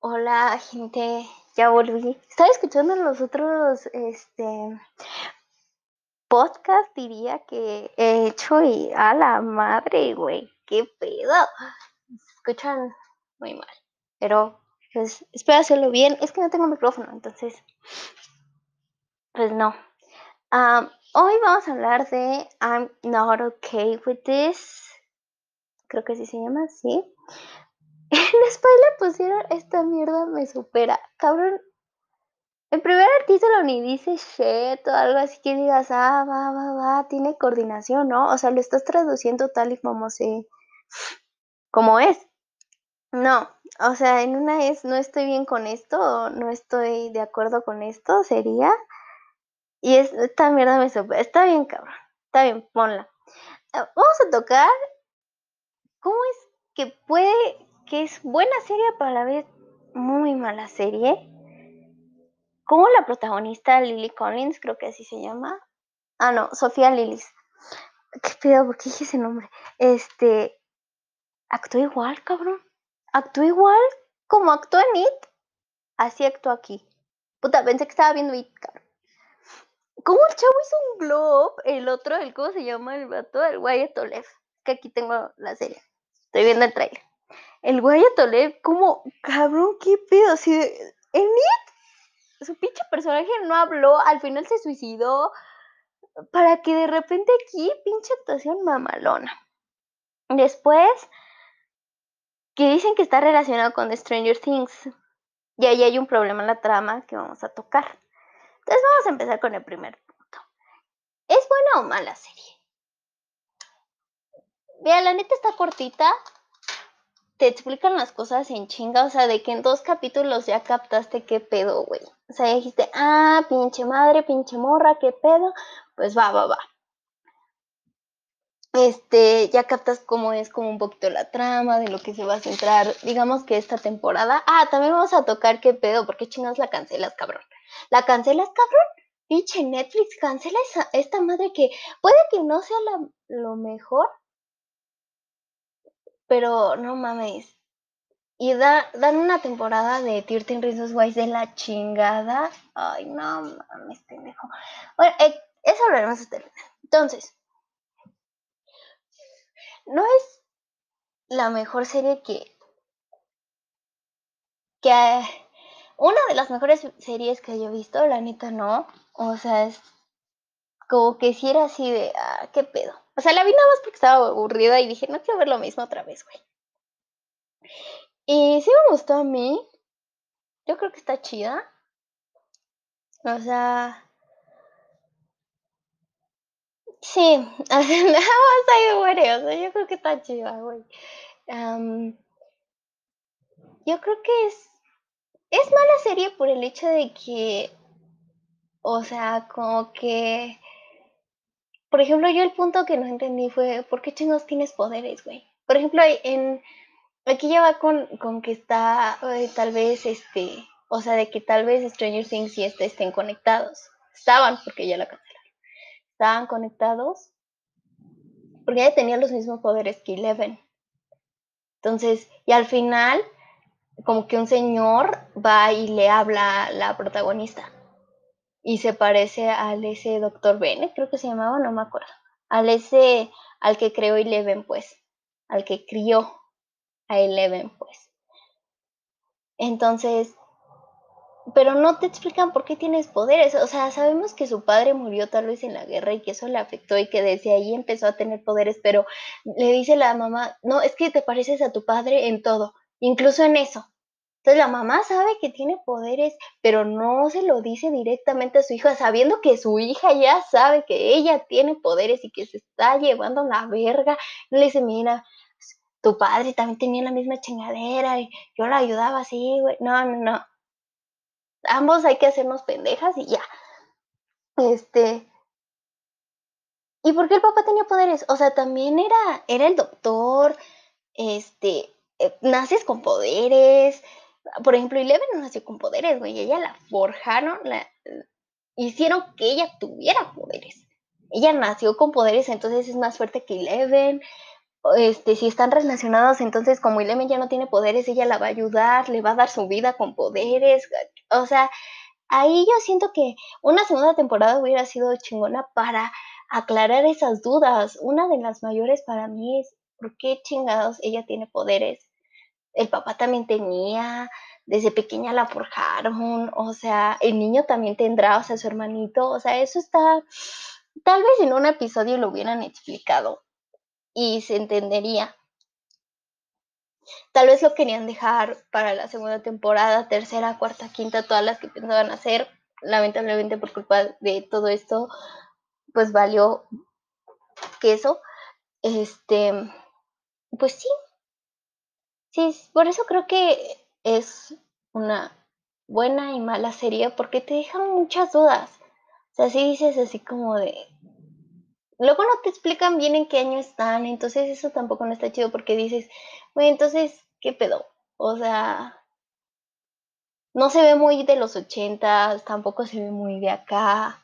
[0.00, 1.26] Hola, gente,
[1.56, 2.20] ya volví.
[2.28, 4.78] Estaba escuchando los otros, este,
[6.28, 11.32] podcast, diría que he hecho y a la madre, güey, qué pedo.
[12.08, 12.94] Se escuchan
[13.38, 13.68] muy mal,
[14.18, 14.60] pero
[14.92, 16.16] pues espero hacerlo bien.
[16.20, 17.54] Es que no tengo micrófono, entonces,
[19.32, 19.74] pues no.
[21.14, 24.84] Hoy vamos a hablar de I'm not okay with this.
[25.88, 27.02] Creo que así se llama, sí.
[28.10, 31.00] En spoiler pusieron esta mierda me supera.
[31.16, 31.60] Cabrón.
[32.70, 37.08] En primer título ni dice shit o algo así que digas, ah, va, va, va,
[37.08, 38.32] tiene coordinación, ¿no?
[38.32, 40.46] O sea, lo estás traduciendo tal y como se.
[41.70, 42.26] como es.
[43.12, 43.48] No,
[43.80, 47.82] o sea, en una es no estoy bien con esto no estoy de acuerdo con
[47.82, 48.72] esto, sería.
[49.80, 51.20] Y es, esta mierda me supera.
[51.20, 51.94] Está bien, cabrón.
[52.26, 53.08] Está bien, ponla.
[53.72, 54.70] Vamos a tocar
[56.00, 59.46] cómo es que puede que es buena serie, pero a la vez
[59.94, 61.30] muy mala serie.
[62.64, 65.58] Como la protagonista Lily Collins, creo que así se llama.
[66.18, 67.32] Ah, no, Sofía Lillis.
[68.22, 68.66] ¿Qué pedo?
[68.66, 69.48] ¿Por qué dije ese nombre?
[69.78, 70.58] Este.
[71.48, 72.60] Actuó igual, cabrón.
[73.12, 73.78] Actuó igual
[74.26, 75.26] como actuó en It.
[75.96, 76.84] Así actuó aquí.
[77.40, 78.82] Puta, pensé que estaba viendo It, cabrón.
[80.04, 81.62] ¿Cómo el chavo hizo un globe?
[81.64, 84.26] El otro, el cómo se llama el vato, el Wyatt Olev.
[84.64, 85.80] Que aquí tengo la serie.
[86.26, 87.05] Estoy viendo el trailer
[87.66, 93.98] el Wyatt Olev, como, cabrón, qué pedo, de, en It, su pinche personaje no habló,
[93.98, 95.32] al final se suicidó,
[96.30, 99.32] para que de repente aquí, pinche actuación mamalona.
[100.28, 100.88] Después,
[102.54, 104.88] que dicen que está relacionado con The Stranger Things,
[105.56, 107.98] y ahí hay un problema en la trama que vamos a tocar.
[108.60, 110.38] Entonces vamos a empezar con el primer punto.
[111.26, 112.62] ¿Es buena o mala serie?
[114.82, 116.08] Vea, la neta está cortita,
[117.36, 121.24] te explican las cosas en chinga, o sea, de que en dos capítulos ya captaste
[121.24, 122.00] qué pedo, güey.
[122.28, 125.52] O sea, dijiste, ah, pinche madre, pinche morra, qué pedo,
[125.94, 126.58] pues va, va, va.
[128.72, 132.34] Este, ya captas cómo es como un poquito la trama, de lo que se va
[132.34, 134.42] a centrar, digamos que esta temporada.
[134.46, 137.42] Ah, también vamos a tocar qué pedo, porque chingas la cancelas, cabrón.
[137.90, 138.86] ¿La cancelas, cabrón?
[139.28, 141.70] Pinche Netflix, cancela esa, esta madre que
[142.00, 142.76] puede que no sea
[143.28, 144.08] lo mejor,
[146.26, 147.56] pero no mames.
[148.38, 152.50] Y da, dan una temporada de 13 Reasons Why de la chingada.
[152.74, 154.48] Ay, no mames, pendejo.
[154.96, 156.44] Bueno, eh, eso hablaremos hasta el
[156.82, 157.34] Entonces,
[159.86, 160.42] no es
[161.28, 162.56] la mejor serie que.
[164.82, 165.22] que.
[165.98, 168.86] Una de las mejores series que yo he visto, la neta no.
[169.12, 169.80] O sea, es
[170.88, 172.92] como que si era así de, ah, qué pedo.
[173.16, 175.58] O sea, la vi nada más porque estaba aburrida y dije, no quiero ver lo
[175.58, 176.36] mismo otra vez, güey.
[178.26, 179.58] Y sí me gustó a mí.
[180.66, 181.72] Yo creo que está chida.
[183.24, 184.02] O sea.
[187.00, 187.36] Sí,
[187.70, 188.62] nada más
[189.40, 190.84] sea, yo creo que está chida, güey.
[193.86, 194.70] yo creo que es.
[195.50, 197.70] Es mala serie por el hecho de que.
[198.82, 200.60] O sea, como que
[201.90, 205.44] por ejemplo, yo el punto que no entendí fue, ¿por qué chingos tienes poderes, güey?
[205.66, 206.62] Por ejemplo, en
[207.24, 211.40] aquí ya va con, con que está eh, tal vez este, o sea, de que
[211.40, 213.88] tal vez Stranger Things y este estén conectados.
[214.14, 215.52] Estaban, porque ya la cancelaron.
[216.12, 217.30] Estaban conectados
[218.64, 220.58] porque ella tenía los mismos poderes que Eleven.
[221.76, 223.20] Entonces, y al final,
[224.04, 227.70] como que un señor va y le habla a la protagonista
[228.68, 232.08] y se parece al ese doctor Bennett, creo que se llamaba, no me acuerdo,
[232.48, 234.98] al ese, al que creó Eleven, pues,
[235.46, 236.34] al que crió
[237.06, 238.10] a Eleven, pues.
[239.56, 240.34] Entonces,
[241.54, 243.54] pero no te explican por qué tienes poderes.
[243.54, 246.48] O sea, sabemos que su padre murió tal vez en la guerra y que eso
[246.48, 249.06] le afectó y que desde ahí empezó a tener poderes, pero
[249.44, 253.44] le dice la mamá, no, es que te pareces a tu padre en todo, incluso
[253.44, 253.86] en eso.
[254.46, 258.74] Entonces la mamá sabe que tiene poderes, pero no se lo dice directamente a su
[258.74, 262.96] hija, sabiendo que su hija ya sabe que ella tiene poderes y que se está
[262.96, 264.16] llevando la verga.
[264.50, 265.24] Le dice, mira,
[266.00, 269.76] tu padre también tenía la misma chingadera y yo la ayudaba así, güey.
[269.80, 270.46] No, no, no.
[271.64, 273.42] Ambos hay que hacernos pendejas y ya.
[274.58, 275.28] Este.
[277.02, 278.24] ¿Y por qué el papá tenía poderes?
[278.28, 280.56] O sea, también era, era el doctor,
[281.14, 284.04] este, eh, naces con poderes,
[284.62, 286.38] por ejemplo, Eleven no nació con poderes, güey.
[286.38, 287.86] Ella la forjaron, la,
[288.76, 290.86] hicieron que ella tuviera poderes.
[291.30, 294.20] Ella nació con poderes, entonces es más fuerte que Eleven.
[294.96, 298.50] este, si están relacionados, entonces como Eleven ya no tiene poderes, ella la va a
[298.50, 300.88] ayudar, le va a dar su vida con poderes,
[301.30, 301.70] o sea,
[302.28, 306.12] ahí yo siento que una segunda temporada hubiera sido chingona para
[306.50, 307.98] aclarar esas dudas.
[308.00, 312.05] Una de las mayores para mí es por qué chingados ella tiene poderes.
[312.76, 314.30] El papá también tenía,
[314.66, 319.40] desde pequeña la forjaron, o sea, el niño también tendrá, o sea, su hermanito, o
[319.40, 320.22] sea, eso está,
[321.02, 323.42] tal vez en un episodio lo hubieran explicado
[324.12, 325.34] y se entendería.
[327.32, 331.68] Tal vez lo querían dejar para la segunda temporada, tercera, cuarta, quinta, todas las que
[331.68, 332.48] pensaban hacer.
[332.82, 335.08] Lamentablemente por culpa de todo esto,
[335.94, 336.66] pues valió
[337.80, 338.20] queso.
[338.82, 339.52] Este,
[340.58, 340.88] pues sí.
[342.36, 343.56] Sí, por eso creo que
[344.04, 344.54] es
[344.92, 345.32] una
[345.88, 348.68] buena y mala serie porque te dejan muchas dudas.
[349.32, 350.76] O sea, si dices así como de,
[351.98, 355.50] luego no te explican bien en qué año están, entonces eso tampoco no está chido
[355.50, 356.10] porque dices,
[356.54, 357.86] bueno, entonces, ¿qué pedo?
[358.18, 359.02] O sea,
[360.52, 364.22] no se ve muy de los ochentas, tampoco se ve muy de acá.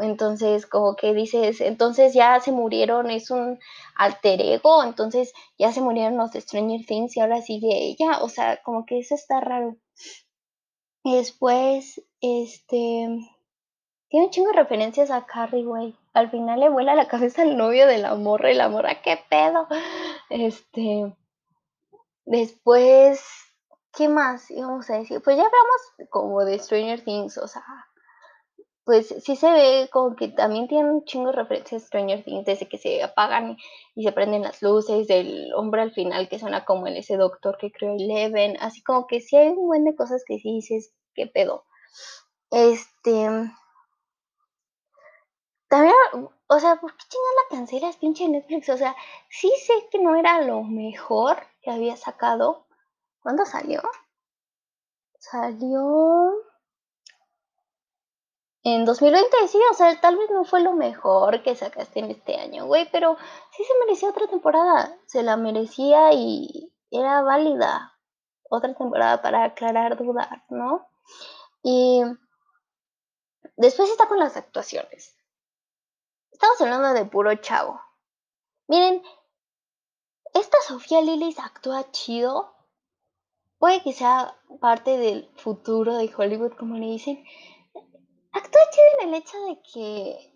[0.00, 3.58] Entonces, como que dices, entonces ya se murieron, es un
[3.96, 8.62] alter ego, entonces ya se murieron los Stranger Things y ahora sigue ella, o sea,
[8.62, 9.76] como que eso está raro.
[11.02, 13.08] Y después, este,
[14.08, 15.96] tiene un chingo de referencias a Carrie, güey.
[16.12, 19.18] Al final le vuela la cabeza al novio de la morra y la morra, ¿qué
[19.28, 19.66] pedo?
[20.30, 21.14] Este.
[22.24, 23.22] Después,
[23.92, 25.20] ¿qué más íbamos a decir?
[25.22, 27.62] Pues ya hablamos como de Stranger Things, o sea,
[28.84, 32.44] pues sí se ve como que también tiene un chingo de referencias a Stranger Things
[32.44, 33.56] desde que se apagan
[33.94, 37.56] y se prenden las luces, del hombre al final que suena como el ese doctor
[37.58, 40.92] que creó Eleven, así como que sí hay un buen de cosas que sí dices,
[41.14, 41.64] ¿qué pedo?
[42.50, 43.28] Este
[45.68, 45.96] también,
[46.46, 48.68] o sea, ¿por qué chingas la cancelas, pinche Netflix?
[48.68, 48.94] O sea,
[49.28, 52.66] sí sé que no era lo mejor que había sacado.
[53.20, 53.82] ¿Cuándo salió?
[55.18, 56.32] Salió
[58.66, 62.36] en 2020, sí, o sea, tal vez no fue lo mejor que sacaste en este
[62.36, 63.18] año, güey, pero
[63.54, 64.96] sí se merecía otra temporada.
[65.06, 67.94] Se la merecía y era válida
[68.48, 70.88] otra temporada para aclarar dudas, ¿no?
[71.62, 72.00] Y
[73.56, 75.14] después está con las actuaciones.
[76.32, 77.78] Estamos hablando de puro chavo.
[78.66, 79.02] Miren,
[80.32, 82.54] esta Sofía Lillis actúa chido.
[83.58, 87.22] Puede que sea parte del futuro de Hollywood, como le dicen.
[88.54, 90.34] Actúa chido en el hecho de que.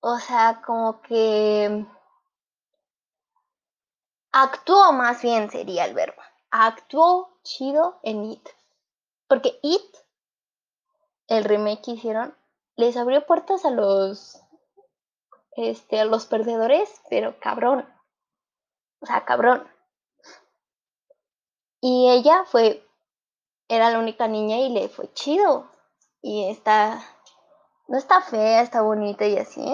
[0.00, 1.86] O sea, como que.
[4.32, 6.22] Actuó más bien sería el verbo.
[6.50, 8.48] Actuó chido en It.
[9.26, 9.96] Porque It,
[11.26, 12.34] el remake que hicieron,
[12.76, 14.40] les abrió puertas a los
[15.56, 17.86] este a los perdedores, pero cabrón.
[19.00, 19.68] O sea, cabrón.
[21.82, 22.82] Y ella fue
[23.68, 25.70] era la única niña y le fue chido.
[26.20, 27.00] Y está
[27.88, 29.64] no está fea, está bonita y así.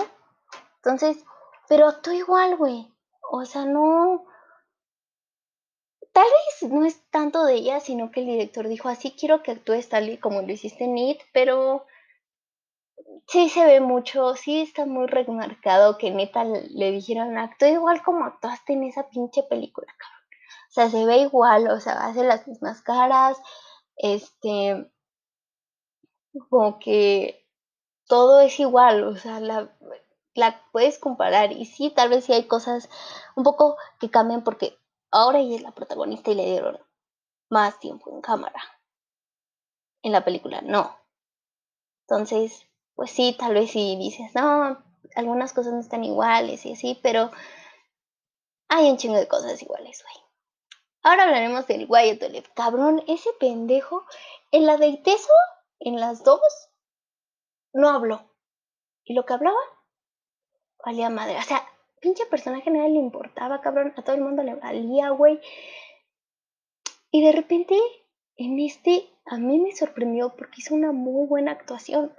[0.76, 1.24] Entonces,
[1.68, 2.92] pero tú igual, güey.
[3.30, 4.24] O sea, no
[6.14, 9.50] tal vez no es tanto de ella, sino que el director dijo, así quiero que
[9.50, 11.86] actúes tal y como lo hiciste en It, pero
[13.26, 18.24] sí se ve mucho, sí está muy remarcado que neta le dijeron, actúa igual como
[18.24, 20.20] actuaste en esa pinche película, cabrón.
[20.68, 23.36] O sea, se ve igual, o sea, hace las mismas caras,
[23.96, 24.88] este,
[26.48, 27.46] como que
[28.06, 29.74] todo es igual, o sea, la,
[30.34, 32.88] la puedes comparar y sí, tal vez sí hay cosas
[33.36, 34.78] un poco que cambian porque
[35.10, 36.78] ahora ella es la protagonista y le dieron
[37.48, 38.62] más tiempo en cámara.
[40.02, 40.98] En la película no.
[42.06, 44.82] Entonces, pues sí, tal vez si dices, no,
[45.14, 47.30] algunas cosas no están iguales y así, pero
[48.68, 50.24] hay un chingo de cosas iguales, güey.
[51.02, 52.50] Ahora hablaremos del Wyatt Olive.
[52.54, 54.04] Cabrón, ese pendejo,
[54.50, 55.32] en la de Teso,
[55.88, 56.40] en las dos,
[57.72, 58.30] no habló.
[59.04, 59.58] Y lo que hablaba,
[60.84, 61.36] valía madre.
[61.38, 61.66] O sea,
[62.00, 63.92] pinche personaje nadie le importaba, cabrón.
[63.96, 65.40] A todo el mundo le valía, güey.
[67.10, 67.78] Y de repente,
[68.36, 72.12] en este, a mí me sorprendió porque hizo una muy buena actuación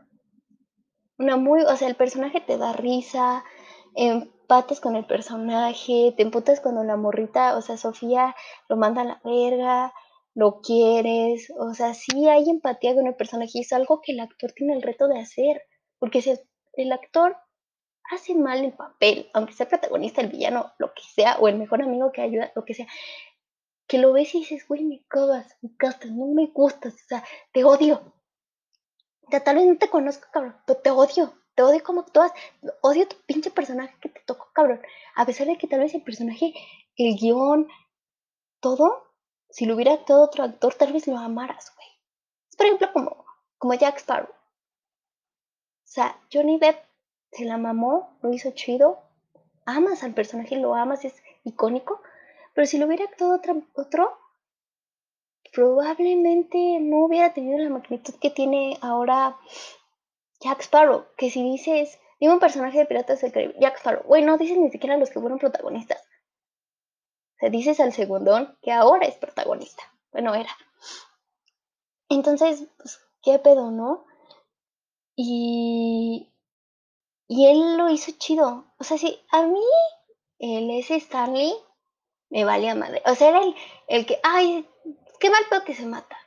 [1.17, 3.43] una muy, o sea, el personaje te da risa,
[3.95, 8.35] empatas con el personaje, te emputas cuando la morrita, o sea, Sofía
[8.67, 9.93] lo manda a la verga,
[10.35, 14.19] lo quieres, o sea, sí hay empatía con el personaje y es algo que el
[14.19, 15.61] actor tiene el reto de hacer,
[15.97, 16.33] porque si
[16.73, 17.37] el actor
[18.11, 21.81] hace mal el papel, aunque sea protagonista, el villano, lo que sea, o el mejor
[21.81, 22.85] amigo que ayuda, lo que sea,
[23.87, 27.23] que lo ves y dices, güey, me cagas, me castas, no me gustas, o sea,
[27.53, 28.13] te odio,
[29.31, 31.33] ya tal vez no te conozco, cabrón, pero te odio.
[31.55, 32.31] te odio como actúas,
[32.81, 34.81] odio tu pinche personaje que te tocó, cabrón.
[35.15, 36.53] A pesar de que tal vez el personaje,
[36.97, 37.67] el guion,
[38.59, 39.14] todo,
[39.55, 41.87] si lo hubiera actuado otro actor, tal vez lo amaras, güey.
[42.49, 43.25] Es por ejemplo como,
[43.57, 44.27] como Jack Sparrow.
[44.29, 46.77] O sea, Johnny Depp
[47.31, 48.99] se la mamó, lo hizo chido,
[49.65, 52.01] amas al personaje, lo amas, es icónico,
[52.53, 54.17] pero si lo hubiera actuado otro, otro
[55.53, 59.37] probablemente no hubiera tenido la magnitud que tiene ahora
[60.41, 64.21] Jack Sparrow, que si dices, dime un personaje de Piratas del Caribe, Jack Sparrow, güey,
[64.21, 66.04] no dices ni siquiera los que fueron protagonistas.
[67.35, 69.83] O sea, dices al segundón que ahora es protagonista.
[70.11, 70.55] Bueno, era.
[72.09, 74.05] Entonces, pues, qué pedo, ¿no?
[75.15, 76.31] Y,
[77.27, 78.65] y él lo hizo chido.
[78.77, 79.63] O sea, sí, a mí,
[80.39, 81.53] el ese Stanley,
[82.29, 83.01] me valía madre.
[83.05, 83.55] O sea, era el,
[83.87, 84.67] el que, ay,
[85.19, 86.17] qué mal pedo que se mata.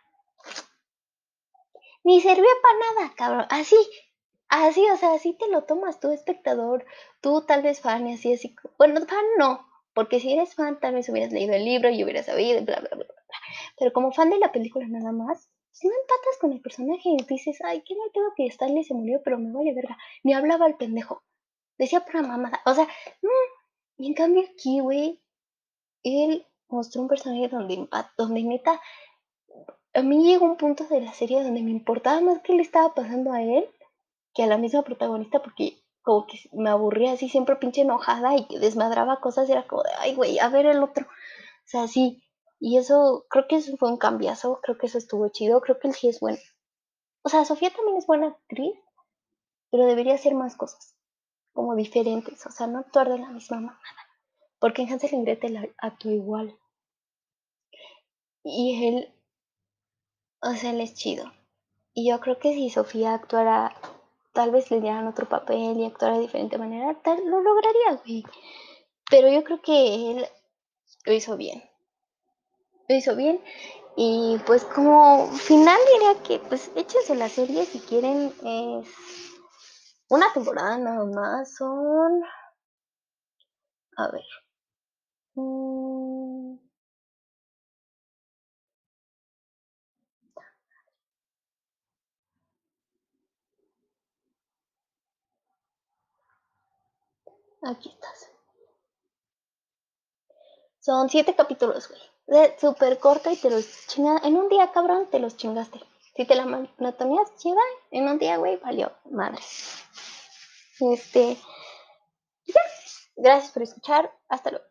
[2.05, 3.47] Ni servía para nada, cabrón.
[3.51, 3.77] Así,
[4.49, 6.85] así, o sea, así te lo tomas tú, espectador,
[7.21, 8.57] tú tal vez fan y así, así.
[8.79, 9.68] Bueno, fan no,
[9.99, 12.91] porque si eres fan tal vez hubieras leído el libro y hubieras sabido, bla, bla,
[12.95, 13.39] bla, bla.
[13.77, 17.17] Pero como fan de la película nada más, si no empatas con el personaje y
[17.25, 19.99] dices, ay, qué mal pedo que Stanley se murió, pero me vale verga.
[20.23, 21.25] Ni hablaba el pendejo.
[21.79, 22.61] Decía pura mamada.
[22.65, 22.87] O sea,
[23.23, 23.31] no.
[23.97, 25.21] Y en cambio aquí, güey,
[26.05, 28.81] él mostró un personaje donde, donde neta,
[29.95, 32.95] a mí llegó un punto de la serie donde me importaba más qué le estaba
[32.95, 33.69] pasando a él
[34.33, 35.78] que a la misma protagonista, porque
[36.09, 39.91] como que me aburría así siempre pinche enojada y que desmadraba cosas, era como de,
[39.99, 41.05] ay, güey, a ver el otro.
[41.05, 42.25] O sea, sí.
[42.59, 45.89] Y eso, creo que eso fue un cambiazo, creo que eso estuvo chido, creo que
[45.89, 46.39] él sí es bueno.
[47.21, 48.75] O sea, Sofía también es buena actriz,
[49.71, 50.97] pero debería hacer más cosas,
[51.53, 54.09] como diferentes, o sea, no actuar de la misma manera.
[54.61, 56.59] Porque en Hansel y Gretel actuó igual.
[58.43, 59.15] Y él,
[60.41, 61.31] o sea, él es chido.
[61.93, 63.77] Y yo creo que si Sofía actuara,
[64.39, 68.25] tal vez le dieran otro papel y actuara de diferente manera, tal, lo lograría, güey.
[69.11, 70.29] Pero yo creo que él
[71.07, 71.61] lo hizo bien.
[72.89, 73.43] Lo hizo bien.
[73.97, 78.33] Y pues como final diría que pues échense la serie si quieren.
[78.45, 78.89] Es
[80.09, 81.57] una temporada nada más.
[81.57, 82.23] Son...
[83.97, 84.27] A ver.
[85.35, 85.88] Mm.
[97.63, 98.31] Aquí estás.
[100.81, 102.01] Son siete capítulos, güey.
[102.59, 104.25] Súper corta y te los chingas.
[104.25, 105.81] En un día, cabrón, te los chingaste.
[106.17, 107.61] Si te la monotonías chida,
[107.91, 109.43] en un día, güey, valió madre.
[110.81, 111.37] Este.
[112.47, 112.61] Ya.
[113.17, 114.13] Gracias por escuchar.
[114.29, 114.65] Hasta luego.